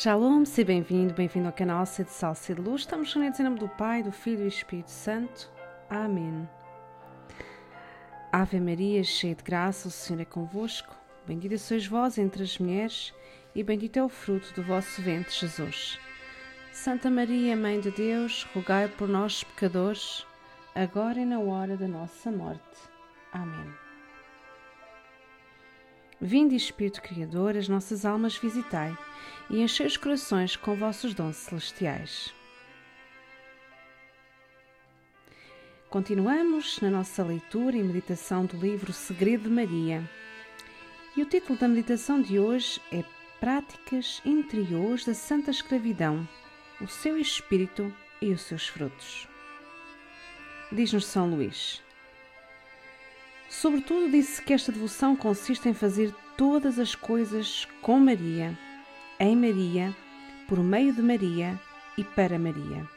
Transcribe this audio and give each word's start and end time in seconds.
Shalom, 0.00 0.44
seja 0.44 0.64
bem-vindo, 0.64 1.12
bem-vindo 1.12 1.48
ao 1.48 1.52
canal 1.52 1.84
Sede 1.84 2.12
Sal, 2.12 2.32
Sede 2.32 2.60
Luz. 2.60 2.82
Estamos 2.82 3.12
reunidos 3.12 3.40
em 3.40 3.42
nome 3.42 3.58
do 3.58 3.68
Pai, 3.68 4.00
do 4.00 4.12
Filho 4.12 4.42
e 4.42 4.42
do 4.42 4.46
Espírito 4.46 4.92
Santo. 4.92 5.50
Amém. 5.90 6.48
Ave 8.30 8.60
Maria, 8.60 9.02
cheia 9.02 9.34
de 9.34 9.42
graça, 9.42 9.88
o 9.88 9.90
Senhor 9.90 10.20
é 10.22 10.24
convosco. 10.24 10.94
Bendita 11.26 11.58
sois 11.58 11.84
vós 11.84 12.16
entre 12.16 12.44
as 12.44 12.56
mulheres 12.60 13.12
e 13.56 13.64
bendito 13.64 13.96
é 13.96 14.04
o 14.04 14.08
fruto 14.08 14.54
do 14.54 14.62
vosso 14.62 15.02
ventre, 15.02 15.34
Jesus. 15.34 15.98
Santa 16.70 17.10
Maria, 17.10 17.56
Mãe 17.56 17.80
de 17.80 17.90
Deus, 17.90 18.44
rogai 18.54 18.86
por 18.86 19.08
nós, 19.08 19.42
pecadores, 19.42 20.24
agora 20.76 21.18
e 21.18 21.24
na 21.24 21.40
hora 21.40 21.76
da 21.76 21.88
nossa 21.88 22.30
morte. 22.30 22.78
Amém. 23.32 23.68
Vinde, 26.20 26.54
Espírito 26.54 27.02
Criador, 27.02 27.56
as 27.56 27.68
nossas 27.68 28.04
almas 28.04 28.36
visitai 28.36 28.96
e 29.50 29.60
enchei 29.60 29.86
os 29.86 29.96
corações 29.96 30.56
com 30.56 30.74
vossos 30.74 31.14
dons 31.14 31.36
celestiais. 31.36 32.34
Continuamos 35.88 36.80
na 36.80 36.90
nossa 36.90 37.24
leitura 37.24 37.76
e 37.76 37.82
meditação 37.82 38.44
do 38.44 38.58
livro 38.58 38.92
Segredo 38.92 39.44
de 39.44 39.48
Maria. 39.48 40.08
E 41.16 41.22
o 41.22 41.26
título 41.26 41.58
da 41.58 41.66
meditação 41.66 42.20
de 42.20 42.38
hoje 42.38 42.78
é 42.92 43.02
Práticas 43.40 44.20
Interiores 44.22 45.06
da 45.06 45.14
Santa 45.14 45.50
Escravidão, 45.50 46.28
o 46.80 46.86
seu 46.86 47.16
espírito 47.16 47.90
e 48.20 48.32
os 48.32 48.42
seus 48.42 48.68
frutos. 48.68 49.26
Diz-nos 50.70 51.06
São 51.06 51.30
Luís. 51.30 51.82
Sobretudo, 53.48 54.10
disse 54.10 54.42
que 54.42 54.52
esta 54.52 54.70
devoção 54.70 55.16
consiste 55.16 55.70
em 55.70 55.74
fazer 55.74 56.14
todas 56.36 56.78
as 56.78 56.94
coisas 56.94 57.66
com 57.80 57.98
Maria, 57.98 58.56
em 59.20 59.34
Maria, 59.34 59.94
por 60.48 60.60
meio 60.60 60.92
de 60.92 61.02
Maria 61.02 61.58
e 61.96 62.04
para 62.04 62.38
Maria. 62.38 62.88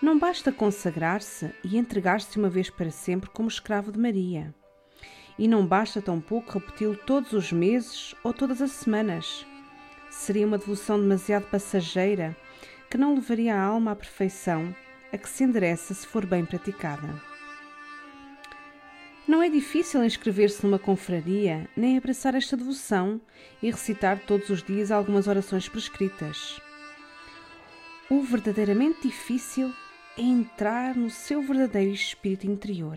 Não 0.00 0.18
basta 0.18 0.52
consagrar-se 0.52 1.52
e 1.64 1.76
entregar-se 1.76 2.38
uma 2.38 2.48
vez 2.48 2.70
para 2.70 2.90
sempre 2.90 3.28
como 3.30 3.48
escravo 3.48 3.90
de 3.90 3.98
Maria. 3.98 4.54
E 5.38 5.48
não 5.48 5.66
basta 5.66 6.00
tampouco 6.00 6.58
repeti-lo 6.58 6.96
todos 6.96 7.32
os 7.32 7.50
meses 7.50 8.14
ou 8.22 8.32
todas 8.32 8.62
as 8.62 8.70
semanas. 8.70 9.44
Seria 10.10 10.46
uma 10.46 10.58
devoção 10.58 11.00
demasiado 11.00 11.46
passageira 11.50 12.36
que 12.88 12.96
não 12.96 13.14
levaria 13.14 13.56
a 13.56 13.62
alma 13.62 13.92
à 13.92 13.96
perfeição, 13.96 14.74
a 15.12 15.18
que 15.18 15.28
se 15.28 15.42
endereça 15.42 15.92
se 15.92 16.06
for 16.06 16.24
bem 16.24 16.44
praticada. 16.44 17.35
Não 19.36 19.42
é 19.42 19.50
difícil 19.50 20.02
inscrever-se 20.02 20.64
numa 20.64 20.78
confraria, 20.78 21.68
nem 21.76 21.98
abraçar 21.98 22.34
esta 22.34 22.56
devoção 22.56 23.20
e 23.62 23.70
recitar 23.70 24.18
todos 24.20 24.48
os 24.48 24.62
dias 24.62 24.90
algumas 24.90 25.26
orações 25.26 25.68
prescritas. 25.68 26.58
O 28.08 28.22
verdadeiramente 28.22 29.02
difícil 29.02 29.70
é 30.16 30.22
entrar 30.22 30.96
no 30.96 31.10
seu 31.10 31.42
verdadeiro 31.42 31.92
espírito 31.92 32.46
interior, 32.46 32.96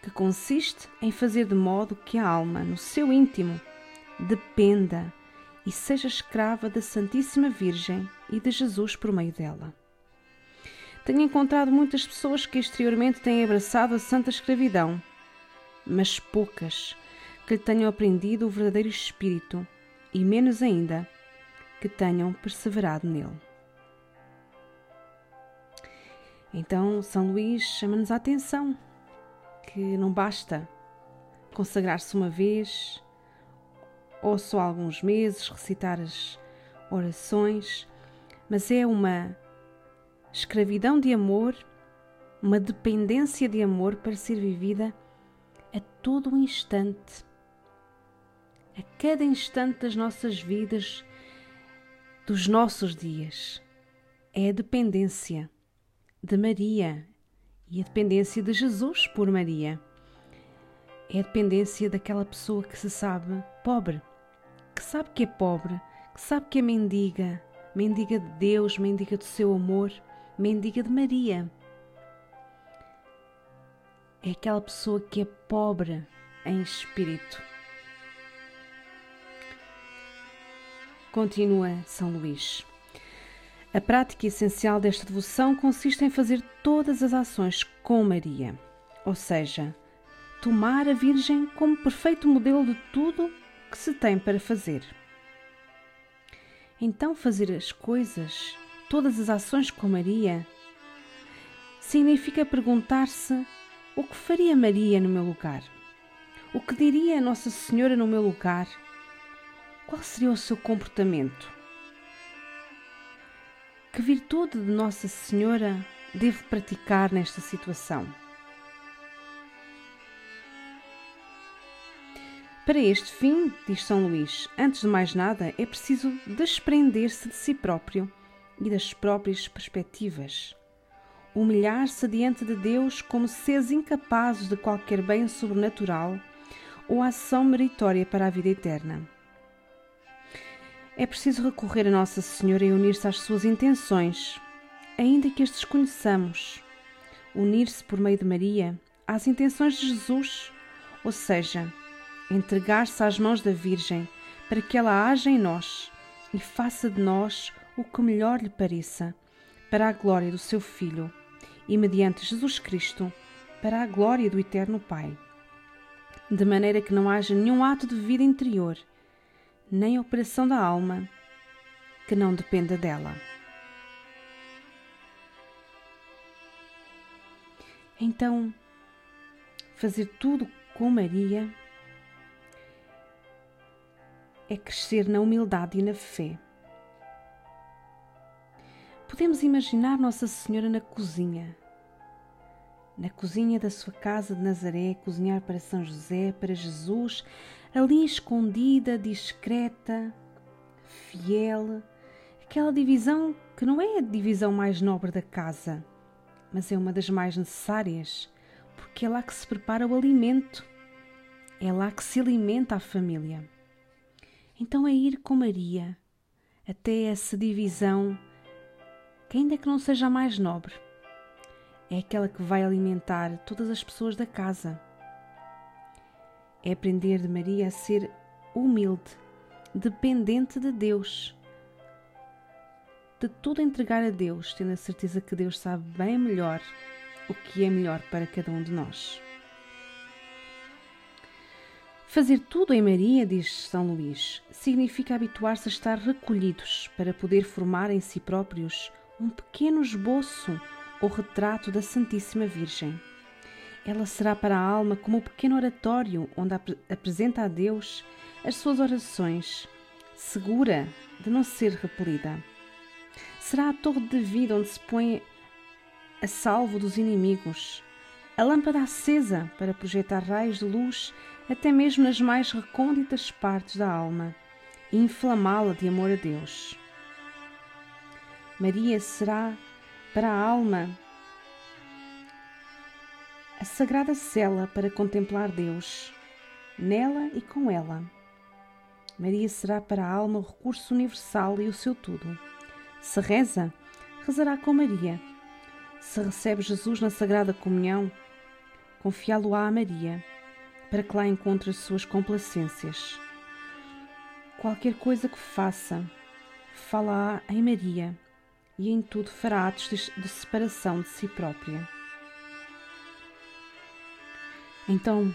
que 0.00 0.12
consiste 0.12 0.88
em 1.02 1.10
fazer 1.10 1.46
de 1.46 1.56
modo 1.56 1.96
que 1.96 2.18
a 2.18 2.28
alma, 2.28 2.60
no 2.60 2.76
seu 2.76 3.12
íntimo, 3.12 3.60
dependa 4.20 5.12
e 5.66 5.72
seja 5.72 6.06
escrava 6.06 6.70
da 6.70 6.80
Santíssima 6.80 7.50
Virgem 7.50 8.08
e 8.30 8.38
de 8.38 8.52
Jesus 8.52 8.94
por 8.94 9.10
meio 9.10 9.32
dela. 9.32 9.74
Tenho 11.04 11.20
encontrado 11.20 11.72
muitas 11.72 12.06
pessoas 12.06 12.46
que 12.46 12.60
exteriormente 12.60 13.20
têm 13.20 13.42
abraçado 13.42 13.96
a 13.96 13.98
santa 13.98 14.30
escravidão 14.30 15.02
mas 15.86 16.18
poucas 16.18 16.96
que 17.46 17.58
tenham 17.58 17.88
aprendido 17.88 18.46
o 18.46 18.50
verdadeiro 18.50 18.88
espírito 18.88 19.66
e 20.14 20.24
menos 20.24 20.62
ainda 20.62 21.08
que 21.80 21.88
tenham 21.88 22.32
perseverado 22.32 23.08
nele. 23.08 23.40
Então, 26.54 27.02
São 27.02 27.32
Luís 27.32 27.62
chama-nos 27.62 28.10
a 28.10 28.16
atenção 28.16 28.76
que 29.66 29.80
não 29.96 30.12
basta 30.12 30.68
consagrar-se 31.54 32.14
uma 32.14 32.28
vez 32.28 33.02
ou 34.22 34.38
só 34.38 34.60
alguns 34.60 35.02
meses, 35.02 35.48
recitar 35.48 36.00
as 36.00 36.38
orações, 36.90 37.88
mas 38.48 38.70
é 38.70 38.86
uma 38.86 39.36
escravidão 40.32 41.00
de 41.00 41.12
amor, 41.12 41.56
uma 42.40 42.60
dependência 42.60 43.48
de 43.48 43.62
amor 43.62 43.96
para 43.96 44.14
ser 44.14 44.36
vivida 44.36 44.94
todo 46.02 46.34
o 46.34 46.36
instante, 46.36 47.24
a 48.76 48.82
cada 48.98 49.22
instante 49.22 49.82
das 49.82 49.94
nossas 49.94 50.40
vidas, 50.40 51.04
dos 52.26 52.48
nossos 52.48 52.96
dias. 52.96 53.62
É 54.34 54.48
a 54.48 54.52
dependência 54.52 55.48
de 56.22 56.36
Maria 56.36 57.06
e 57.70 57.80
a 57.80 57.84
dependência 57.84 58.42
de 58.42 58.52
Jesus 58.52 59.06
por 59.06 59.30
Maria. 59.30 59.80
É 61.08 61.20
a 61.20 61.22
dependência 61.22 61.88
daquela 61.88 62.24
pessoa 62.24 62.64
que 62.64 62.76
se 62.76 62.90
sabe 62.90 63.42
pobre, 63.62 64.02
que 64.74 64.82
sabe 64.82 65.10
que 65.14 65.22
é 65.22 65.26
pobre, 65.26 65.80
que 66.14 66.20
sabe 66.20 66.46
que 66.50 66.58
é 66.58 66.62
mendiga, 66.62 67.42
mendiga 67.76 68.18
de 68.18 68.30
Deus, 68.38 68.76
mendiga 68.76 69.16
do 69.16 69.24
seu 69.24 69.54
amor, 69.54 69.92
mendiga 70.36 70.82
de 70.82 70.90
Maria 70.90 71.50
é 74.22 74.30
aquela 74.30 74.60
pessoa 74.60 75.00
que 75.00 75.20
é 75.20 75.24
pobre 75.24 76.06
em 76.44 76.62
espírito. 76.62 77.42
Continua 81.10 81.76
São 81.84 82.10
Luís. 82.10 82.64
A 83.74 83.80
prática 83.80 84.26
essencial 84.26 84.78
desta 84.78 85.04
devoção 85.04 85.56
consiste 85.56 86.04
em 86.04 86.10
fazer 86.10 86.40
todas 86.62 87.02
as 87.02 87.12
ações 87.12 87.64
com 87.82 88.04
Maria, 88.04 88.58
ou 89.04 89.14
seja, 89.14 89.74
tomar 90.40 90.88
a 90.88 90.92
Virgem 90.92 91.46
como 91.46 91.76
perfeito 91.76 92.28
modelo 92.28 92.64
de 92.64 92.74
tudo 92.92 93.32
que 93.70 93.78
se 93.78 93.92
tem 93.94 94.18
para 94.18 94.38
fazer. 94.38 94.84
Então, 96.80 97.14
fazer 97.14 97.50
as 97.52 97.72
coisas, 97.72 98.56
todas 98.88 99.18
as 99.18 99.30
ações 99.30 99.70
com 99.70 99.88
Maria, 99.88 100.46
significa 101.80 102.44
perguntar-se 102.44 103.46
o 103.94 104.02
que 104.02 104.16
faria 104.16 104.56
Maria 104.56 105.00
no 105.00 105.08
meu 105.08 105.22
lugar? 105.22 105.62
O 106.54 106.60
que 106.60 106.74
diria 106.74 107.20
Nossa 107.20 107.50
Senhora 107.50 107.94
no 107.94 108.06
meu 108.06 108.22
lugar? 108.22 108.66
Qual 109.86 110.02
seria 110.02 110.30
o 110.30 110.36
seu 110.36 110.56
comportamento? 110.56 111.52
Que 113.92 114.00
virtude 114.00 114.58
de 114.58 114.70
Nossa 114.70 115.08
Senhora 115.08 115.84
devo 116.14 116.42
praticar 116.44 117.12
nesta 117.12 117.42
situação? 117.42 118.06
Para 122.64 122.78
este 122.78 123.12
fim, 123.12 123.52
diz 123.68 123.84
São 123.84 124.06
Luís, 124.06 124.48
antes 124.56 124.80
de 124.80 124.86
mais 124.86 125.14
nada 125.14 125.52
é 125.58 125.66
preciso 125.66 126.10
desprender-se 126.26 127.28
de 127.28 127.34
si 127.34 127.52
próprio 127.52 128.10
e 128.58 128.70
das 128.70 128.94
próprias 128.94 129.48
perspectivas 129.48 130.56
humilhar-se 131.34 132.06
diante 132.06 132.44
de 132.44 132.54
Deus 132.54 133.00
como 133.00 133.26
seres 133.26 133.70
incapazes 133.70 134.48
de 134.48 134.56
qualquer 134.56 135.00
bem 135.00 135.26
sobrenatural 135.28 136.18
ou 136.88 137.02
ação 137.02 137.44
meritória 137.44 138.04
para 138.04 138.26
a 138.26 138.30
vida 138.30 138.50
eterna. 138.50 139.08
É 140.96 141.06
preciso 141.06 141.42
recorrer 141.42 141.86
a 141.86 141.90
Nossa 141.90 142.20
Senhora 142.20 142.64
e 142.64 142.72
unir-se 142.72 143.08
às 143.08 143.18
suas 143.18 143.46
intenções, 143.46 144.38
ainda 144.98 145.30
que 145.30 145.42
as 145.42 145.50
desconheçamos. 145.50 146.62
Unir-se 147.34 147.82
por 147.82 147.98
meio 147.98 148.18
de 148.18 148.24
Maria 148.26 148.78
às 149.06 149.26
intenções 149.26 149.74
de 149.74 149.88
Jesus, 149.88 150.52
ou 151.02 151.10
seja, 151.10 151.72
entregar-se 152.30 153.02
às 153.02 153.18
mãos 153.18 153.40
da 153.40 153.52
Virgem 153.52 154.06
para 154.50 154.60
que 154.60 154.76
ela 154.76 155.08
haja 155.08 155.30
em 155.30 155.38
nós 155.38 155.90
e 156.34 156.38
faça 156.38 156.90
de 156.90 157.00
nós 157.00 157.50
o 157.74 157.82
que 157.82 158.02
melhor 158.02 158.42
lhe 158.42 158.50
pareça, 158.50 159.14
para 159.70 159.88
a 159.88 159.92
glória 159.92 160.30
do 160.30 160.36
seu 160.36 160.60
Filho 160.60 161.10
e 161.68 161.76
mediante 161.76 162.24
Jesus 162.24 162.58
Cristo 162.58 163.12
para 163.60 163.82
a 163.82 163.86
glória 163.86 164.28
do 164.28 164.38
Eterno 164.38 164.80
Pai, 164.80 165.16
de 166.30 166.44
maneira 166.44 166.80
que 166.80 166.92
não 166.92 167.08
haja 167.08 167.34
nenhum 167.34 167.62
ato 167.62 167.86
de 167.86 167.94
vida 167.94 168.22
interior, 168.22 168.76
nem 169.70 169.98
operação 169.98 170.46
da 170.46 170.58
alma 170.58 171.08
que 172.08 172.16
não 172.16 172.34
dependa 172.34 172.76
dela. 172.76 173.14
Então, 178.00 178.52
fazer 179.76 180.06
tudo 180.18 180.48
com 180.74 180.90
Maria 180.90 181.48
é 184.48 184.56
crescer 184.56 185.08
na 185.08 185.20
humildade 185.20 185.78
e 185.78 185.82
na 185.82 185.94
fé. 185.94 186.36
Podemos 189.12 189.42
imaginar 189.42 189.98
Nossa 189.98 190.26
Senhora 190.26 190.70
na 190.70 190.80
cozinha, 190.80 191.54
na 192.96 193.10
cozinha 193.10 193.60
da 193.60 193.68
sua 193.68 193.92
casa 193.92 194.34
de 194.34 194.40
Nazaré, 194.40 194.94
cozinhar 195.04 195.42
para 195.42 195.60
São 195.60 195.84
José, 195.84 196.32
para 196.32 196.54
Jesus, 196.54 197.22
ali 197.74 198.06
escondida, 198.06 198.98
discreta, 198.98 200.14
fiel, 200.86 201.82
aquela 202.42 202.72
divisão 202.72 203.36
que 203.54 203.66
não 203.66 203.82
é 203.82 203.98
a 203.98 204.00
divisão 204.00 204.50
mais 204.50 204.80
nobre 204.80 205.10
da 205.10 205.20
casa, 205.20 205.84
mas 206.50 206.72
é 206.72 206.78
uma 206.78 206.90
das 206.90 207.10
mais 207.10 207.36
necessárias, 207.36 208.32
porque 208.78 209.04
é 209.04 209.10
lá 209.10 209.22
que 209.22 209.34
se 209.34 209.46
prepara 209.46 209.86
o 209.86 209.94
alimento, 209.94 210.64
é 211.60 211.70
lá 211.70 211.90
que 211.90 212.02
se 212.02 212.18
alimenta 212.18 212.76
a 212.76 212.80
família. 212.80 213.46
Então 214.58 214.88
é 214.88 214.90
ir 214.90 215.18
com 215.18 215.36
Maria 215.36 215.98
até 216.66 217.02
essa 217.02 217.36
divisão, 217.36 218.18
que 219.32 219.38
ainda 219.38 219.56
que 219.56 219.66
não 219.66 219.78
seja 219.78 220.08
a 220.08 220.10
mais 220.10 220.38
nobre, 220.38 220.74
é 221.90 222.00
aquela 222.00 222.28
que 222.28 222.42
vai 222.42 222.62
alimentar 222.62 223.38
todas 223.46 223.70
as 223.70 223.82
pessoas 223.82 224.14
da 224.14 224.26
casa. 224.26 224.78
É 226.62 226.72
aprender 226.72 227.18
de 227.18 227.28
Maria 227.28 227.68
a 227.68 227.70
ser 227.70 228.10
humilde, 228.54 229.16
dependente 229.74 230.60
de 230.60 230.70
Deus, 230.70 231.34
de 233.18 233.26
tudo 233.26 233.62
entregar 233.62 234.04
a 234.04 234.10
Deus, 234.10 234.52
tendo 234.52 234.72
a 234.72 234.76
certeza 234.76 235.18
que 235.18 235.34
Deus 235.34 235.58
sabe 235.58 235.82
bem 235.96 236.18
melhor 236.18 236.60
o 237.26 237.32
que 237.32 237.64
é 237.64 237.70
melhor 237.70 238.02
para 238.10 238.26
cada 238.26 238.50
um 238.50 238.62
de 238.62 238.70
nós. 238.70 239.18
Fazer 242.06 242.38
tudo 242.38 242.74
em 242.74 242.82
Maria, 242.82 243.24
diz 243.24 243.50
São 243.50 243.94
Luís, 243.94 244.42
significa 244.50 245.14
habituar-se 245.14 245.70
a 245.70 245.72
estar 245.72 245.96
recolhidos 245.96 246.90
para 246.98 247.14
poder 247.14 247.44
formar 247.44 247.90
em 247.90 248.00
si 248.00 248.20
próprios 248.20 248.92
um 249.22 249.30
pequeno 249.30 249.80
esboço 249.82 250.60
ou 251.00 251.08
retrato 251.08 251.70
da 251.70 251.80
Santíssima 251.80 252.44
Virgem. 252.44 253.00
Ela 253.86 254.04
será 254.04 254.34
para 254.34 254.56
a 254.56 254.60
alma 254.60 254.96
como 254.96 255.18
o 255.18 255.22
pequeno 255.22 255.54
oratório 255.54 256.28
onde 256.36 256.54
ap 256.54 256.76
apresenta 256.90 257.42
a 257.42 257.48
Deus 257.48 258.04
as 258.44 258.56
suas 258.56 258.80
orações, 258.80 259.68
segura 260.16 260.88
de 261.20 261.30
não 261.30 261.44
ser 261.44 261.70
repelida. 261.70 262.36
Será 263.38 263.68
a 263.68 263.72
torre 263.72 264.00
de 264.00 264.18
vida 264.18 264.56
onde 264.56 264.66
se 264.66 264.80
põe 264.80 265.22
a 266.20 266.26
salvo 266.26 266.80
dos 266.80 266.98
inimigos, 266.98 267.80
a 268.36 268.42
lâmpada 268.42 268.80
acesa 268.80 269.48
para 269.56 269.74
projetar 269.74 270.18
raios 270.18 270.58
de 270.58 270.64
luz 270.64 271.14
até 271.48 271.70
mesmo 271.70 272.02
nas 272.02 272.20
mais 272.20 272.50
recônditas 272.50 273.30
partes 273.30 273.76
da 273.76 273.88
alma, 273.88 274.34
e 274.90 274.96
inflamá-la 274.96 275.74
de 275.74 275.86
amor 275.86 276.10
a 276.10 276.16
Deus. 276.16 276.81
Maria 278.62 279.00
será 279.00 279.58
para 280.14 280.28
a 280.28 280.40
alma 280.40 280.88
a 283.58 283.64
sagrada 283.64 284.14
cela 284.14 284.68
para 284.68 284.88
contemplar 284.88 285.48
Deus, 285.48 286.14
nela 286.78 287.28
e 287.34 287.40
com 287.40 287.68
ela. 287.68 288.04
Maria 289.18 289.48
será 289.48 289.80
para 289.80 290.04
a 290.04 290.08
alma 290.08 290.38
o 290.38 290.42
recurso 290.42 290.94
universal 290.94 291.60
e 291.60 291.66
o 291.66 291.72
seu 291.72 291.92
tudo. 291.92 292.38
Se 293.00 293.20
reza, 293.20 293.74
rezará 294.24 294.56
com 294.56 294.72
Maria. 294.72 295.20
Se 295.98 296.22
recebe 296.22 296.62
Jesus 296.62 297.00
na 297.00 297.10
Sagrada 297.10 297.52
Comunhão, 297.52 298.12
confiá-lo-á 299.02 299.66
a 299.66 299.72
Maria 299.72 300.24
para 300.88 301.02
que 301.02 301.16
lá 301.16 301.26
encontre 301.26 301.70
as 301.70 301.78
suas 301.78 302.04
complacências. 302.04 303.18
Qualquer 304.58 304.94
coisa 304.94 305.28
que 305.28 305.36
faça, 305.36 306.08
fala 306.72 307.42
em 307.48 307.60
Maria 307.60 308.16
e 308.78 308.90
em 308.90 309.02
tudo 309.02 309.30
fará 309.30 309.68
atos 309.68 309.88
de 309.88 310.28
separação 310.28 311.02
de 311.02 311.08
si 311.08 311.28
própria. 311.28 311.88
Então, 314.88 315.32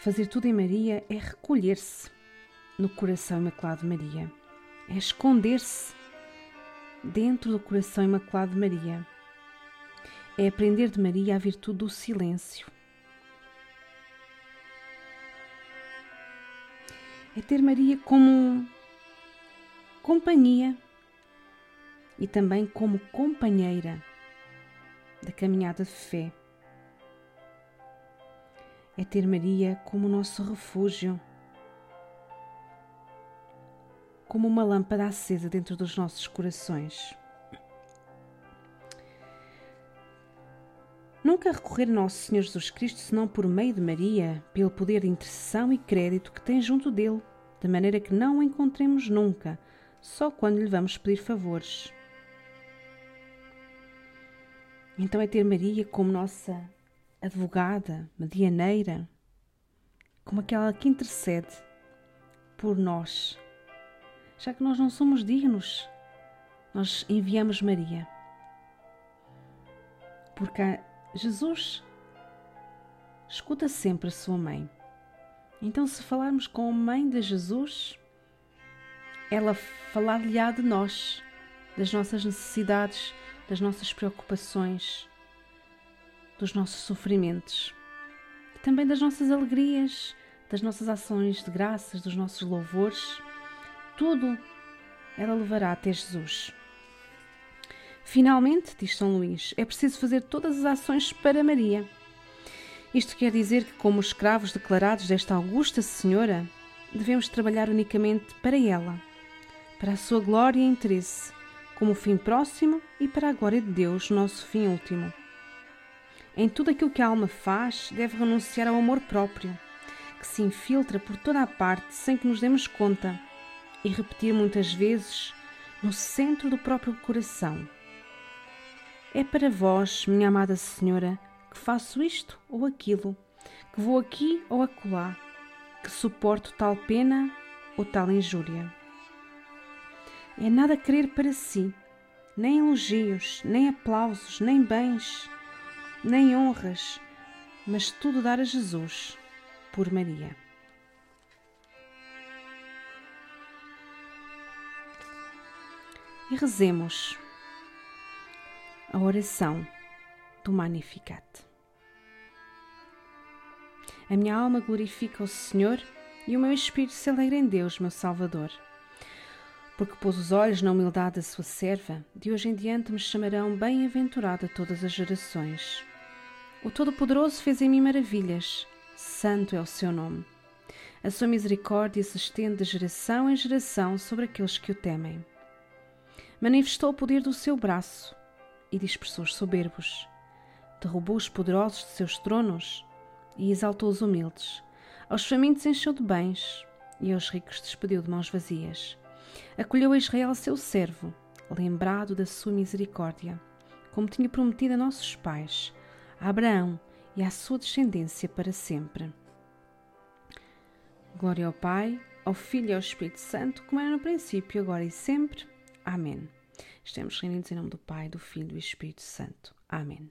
fazer 0.00 0.26
tudo 0.26 0.46
em 0.46 0.52
Maria 0.52 1.04
é 1.08 1.14
recolher-se 1.14 2.10
no 2.78 2.88
coração 2.88 3.38
imaculado 3.38 3.82
de 3.82 3.86
Maria, 3.86 4.30
é 4.88 4.96
esconder-se 4.96 5.94
dentro 7.02 7.52
do 7.52 7.58
coração 7.58 8.04
imaculado 8.04 8.52
de 8.52 8.58
Maria, 8.58 9.06
é 10.36 10.48
aprender 10.48 10.90
de 10.90 11.00
Maria 11.00 11.36
a 11.36 11.38
virtude 11.38 11.78
do 11.78 11.88
silêncio. 11.88 12.66
É 17.36 17.40
ter 17.40 17.62
Maria 17.62 17.96
como 17.98 18.68
companhia 20.02 20.76
e 22.18 22.26
também 22.26 22.66
como 22.66 22.98
companheira 23.10 24.02
da 25.22 25.32
caminhada 25.32 25.84
de 25.84 25.90
fé. 25.90 26.32
É 28.96 29.04
ter 29.04 29.26
Maria 29.26 29.80
como 29.84 30.08
nosso 30.08 30.42
refúgio, 30.42 31.20
como 34.28 34.46
uma 34.46 34.62
lâmpada 34.62 35.06
acesa 35.06 35.48
dentro 35.48 35.76
dos 35.76 35.96
nossos 35.96 36.26
corações. 36.28 37.16
Nunca 41.24 41.52
recorrer 41.52 41.88
a 41.88 41.92
Nosso 41.92 42.18
Senhor 42.18 42.42
Jesus 42.42 42.70
Cristo 42.70 42.98
senão 42.98 43.26
por 43.26 43.46
meio 43.48 43.72
de 43.72 43.80
Maria, 43.80 44.44
pelo 44.52 44.70
poder 44.70 45.00
de 45.00 45.08
intercessão 45.08 45.72
e 45.72 45.78
crédito 45.78 46.30
que 46.30 46.40
tem 46.42 46.60
junto 46.60 46.90
dele, 46.90 47.22
de 47.60 47.66
maneira 47.66 47.98
que 47.98 48.12
não 48.12 48.38
o 48.38 48.42
encontremos 48.42 49.08
nunca, 49.08 49.58
só 50.02 50.30
quando 50.30 50.58
lhe 50.58 50.66
vamos 50.66 50.98
pedir 50.98 51.16
favores. 51.16 51.90
Então 54.98 55.20
é 55.20 55.26
ter 55.26 55.44
Maria 55.44 55.84
como 55.84 56.12
nossa 56.12 56.70
advogada, 57.20 58.08
medianeira, 58.18 59.08
como 60.24 60.40
aquela 60.40 60.72
que 60.72 60.88
intercede 60.88 61.54
por 62.56 62.76
nós. 62.76 63.38
Já 64.38 64.54
que 64.54 64.62
nós 64.62 64.78
não 64.78 64.88
somos 64.88 65.24
dignos, 65.24 65.88
nós 66.72 67.04
enviamos 67.08 67.60
Maria. 67.60 68.06
Porque 70.36 70.78
Jesus 71.14 71.82
escuta 73.28 73.68
sempre 73.68 74.08
a 74.08 74.12
sua 74.12 74.36
mãe. 74.36 74.68
Então, 75.60 75.86
se 75.86 76.02
falarmos 76.02 76.46
com 76.46 76.68
a 76.68 76.72
mãe 76.72 77.08
de 77.08 77.22
Jesus, 77.22 77.98
ela 79.30 79.54
falar-lhe-á 79.54 80.50
de 80.50 80.62
nós, 80.62 81.22
das 81.76 81.92
nossas 81.92 82.24
necessidades, 82.24 83.14
das 83.48 83.60
nossas 83.60 83.92
preocupações, 83.92 85.08
dos 86.38 86.54
nossos 86.54 86.82
sofrimentos, 86.82 87.74
e 88.54 88.58
também 88.60 88.86
das 88.86 89.00
nossas 89.00 89.30
alegrias, 89.30 90.14
das 90.50 90.62
nossas 90.62 90.88
ações 90.88 91.42
de 91.42 91.50
graças, 91.50 92.00
dos 92.00 92.14
nossos 92.14 92.42
louvores. 92.42 93.20
Tudo 93.96 94.38
ela 95.16 95.34
levará 95.34 95.72
até 95.72 95.92
Jesus. 95.92 96.52
Finalmente, 98.04 98.76
diz 98.78 98.96
São 98.96 99.16
Luís, 99.16 99.54
é 99.56 99.64
preciso 99.64 99.98
fazer 99.98 100.22
todas 100.22 100.58
as 100.58 100.64
ações 100.64 101.12
para 101.12 101.42
Maria. 101.42 101.88
Isto 102.92 103.16
quer 103.16 103.32
dizer 103.32 103.64
que, 103.64 103.72
como 103.74 104.00
escravos 104.00 104.52
declarados 104.52 105.08
desta 105.08 105.34
augusta 105.34 105.82
Senhora, 105.82 106.46
devemos 106.92 107.28
trabalhar 107.28 107.68
unicamente 107.68 108.32
para 108.40 108.56
ela, 108.56 109.00
para 109.80 109.92
a 109.92 109.96
sua 109.96 110.20
glória 110.20 110.60
e 110.60 110.64
interesse, 110.64 111.32
como 111.78 111.94
fim 111.94 112.16
próximo 112.16 112.80
e 113.00 113.08
para 113.08 113.30
a 113.30 113.32
glória 113.32 113.60
de 113.60 113.70
Deus, 113.70 114.10
nosso 114.10 114.46
fim 114.46 114.66
último. 114.66 115.12
Em 116.36 116.48
tudo 116.48 116.70
aquilo 116.70 116.90
que 116.90 117.02
a 117.02 117.06
alma 117.06 117.28
faz, 117.28 117.90
deve 117.92 118.16
renunciar 118.16 118.66
ao 118.68 118.76
amor 118.76 119.00
próprio, 119.00 119.56
que 120.18 120.26
se 120.26 120.42
infiltra 120.42 120.98
por 120.98 121.16
toda 121.16 121.42
a 121.42 121.46
parte 121.46 121.94
sem 121.94 122.16
que 122.16 122.26
nos 122.26 122.40
demos 122.40 122.66
conta, 122.66 123.18
e 123.84 123.88
repetir 123.88 124.32
muitas 124.32 124.72
vezes 124.72 125.34
no 125.82 125.92
centro 125.92 126.48
do 126.48 126.58
próprio 126.58 126.94
coração 127.02 127.68
é 129.14 129.22
para 129.22 129.48
vós, 129.48 130.06
minha 130.06 130.26
amada 130.26 130.56
Senhora, 130.56 131.16
que 131.48 131.56
faço 131.56 132.02
isto 132.02 132.36
ou 132.50 132.66
aquilo, 132.66 133.16
que 133.72 133.80
vou 133.80 133.96
aqui 133.96 134.42
ou 134.48 134.60
acolá, 134.60 135.16
que 135.84 135.88
suporto 135.88 136.52
tal 136.58 136.74
pena 136.74 137.30
ou 137.76 137.84
tal 137.84 138.10
injúria. 138.10 138.74
É 140.36 140.50
nada 140.50 140.76
querer 140.76 141.08
para 141.08 141.32
si, 141.32 141.72
nem 142.36 142.58
elogios, 142.58 143.40
nem 143.44 143.68
aplausos, 143.68 144.40
nem 144.40 144.62
bens, 144.62 145.30
nem 146.02 146.36
honras, 146.36 147.00
mas 147.66 147.92
tudo 147.92 148.20
dar 148.20 148.40
a 148.40 148.44
Jesus 148.44 149.16
por 149.72 149.92
Maria. 149.92 150.36
E 156.30 156.36
rezemos 156.36 157.16
a 158.92 158.98
oração 158.98 159.64
do 160.42 160.52
Magnificat. 160.52 161.24
A 164.10 164.16
minha 164.16 164.36
alma 164.36 164.58
glorifica 164.58 165.22
o 165.22 165.28
Senhor 165.28 165.80
e 166.26 166.36
o 166.36 166.40
meu 166.40 166.52
espírito 166.52 166.92
se 166.92 167.08
alegra 167.08 167.36
em 167.36 167.46
Deus, 167.46 167.78
meu 167.78 167.90
Salvador. 167.90 168.50
Porque 169.76 169.96
pôs 169.96 170.16
os 170.16 170.30
olhos 170.30 170.62
na 170.62 170.70
humildade 170.70 171.16
da 171.16 171.22
sua 171.22 171.42
serva, 171.42 172.04
de 172.14 172.30
hoje 172.30 172.48
em 172.48 172.54
diante 172.54 172.92
me 172.92 172.98
chamarão 172.98 173.56
bem-aventurada 173.56 174.48
todas 174.48 174.84
as 174.84 174.92
gerações. 174.92 175.84
O 176.62 176.70
Todo-Poderoso 176.70 177.42
fez 177.42 177.60
em 177.60 177.68
mim 177.68 177.80
maravilhas, 177.80 178.66
santo 178.96 179.56
é 179.56 179.60
o 179.60 179.66
seu 179.66 179.90
nome. 179.90 180.24
A 181.02 181.10
sua 181.10 181.26
misericórdia 181.26 182.02
se 182.02 182.16
estende 182.16 182.58
de 182.58 182.64
geração 182.64 183.28
em 183.28 183.36
geração 183.36 183.98
sobre 183.98 184.26
aqueles 184.26 184.58
que 184.58 184.72
o 184.72 184.74
temem. 184.74 185.24
Manifestou 186.40 186.90
o 186.90 186.94
poder 186.94 187.20
do 187.20 187.32
seu 187.32 187.56
braço 187.56 188.14
e 188.70 188.78
dispersou 188.78 189.24
os 189.24 189.34
soberbos. 189.34 190.08
Derrubou 190.80 191.16
os 191.16 191.28
poderosos 191.28 191.80
de 191.80 191.90
seus 191.90 192.16
tronos 192.18 192.86
e 193.36 193.50
exaltou 193.50 193.88
os 193.88 194.02
humildes. 194.02 194.62
Aos 195.08 195.26
famintos 195.26 195.66
encheu 195.66 195.92
de 195.92 196.02
bens 196.02 196.64
e 197.00 197.12
aos 197.12 197.28
ricos 197.28 197.60
despediu 197.60 198.00
de 198.00 198.08
mãos 198.08 198.30
vazias. 198.30 198.96
Acolheu 199.56 199.92
a 199.92 199.98
Israel 199.98 200.34
seu 200.34 200.56
servo, 200.56 201.12
lembrado 201.50 202.14
da 202.14 202.26
sua 202.26 202.52
misericórdia, 202.52 203.40
como 203.92 204.08
tinha 204.08 204.28
prometido 204.28 204.74
a 204.74 204.76
nossos 204.76 205.14
pais, 205.16 205.72
a 206.20 206.28
Abraão 206.28 206.78
e 207.16 207.22
à 207.22 207.30
sua 207.30 207.58
descendência 207.58 208.28
para 208.28 208.52
sempre. 208.52 209.12
Glória 211.16 211.46
ao 211.46 211.52
Pai, 211.52 212.00
ao 212.24 212.34
Filho 212.34 212.70
e 212.70 212.72
ao 212.72 212.80
Espírito 212.80 213.20
Santo, 213.20 213.62
como 213.64 213.80
era 213.80 213.90
no 213.90 214.00
princípio, 214.00 214.60
agora 214.60 214.84
e 214.84 214.90
sempre. 214.90 215.46
Amém. 215.84 216.28
Estamos 216.84 217.20
reunidos 217.20 217.50
em 217.52 217.54
nome 217.54 217.70
do 217.70 217.78
Pai, 217.78 218.08
do 218.08 218.18
Filho 218.18 218.48
e 218.48 218.52
do 218.52 218.58
Espírito 218.58 219.02
Santo. 219.02 219.54
Amém. 219.68 220.10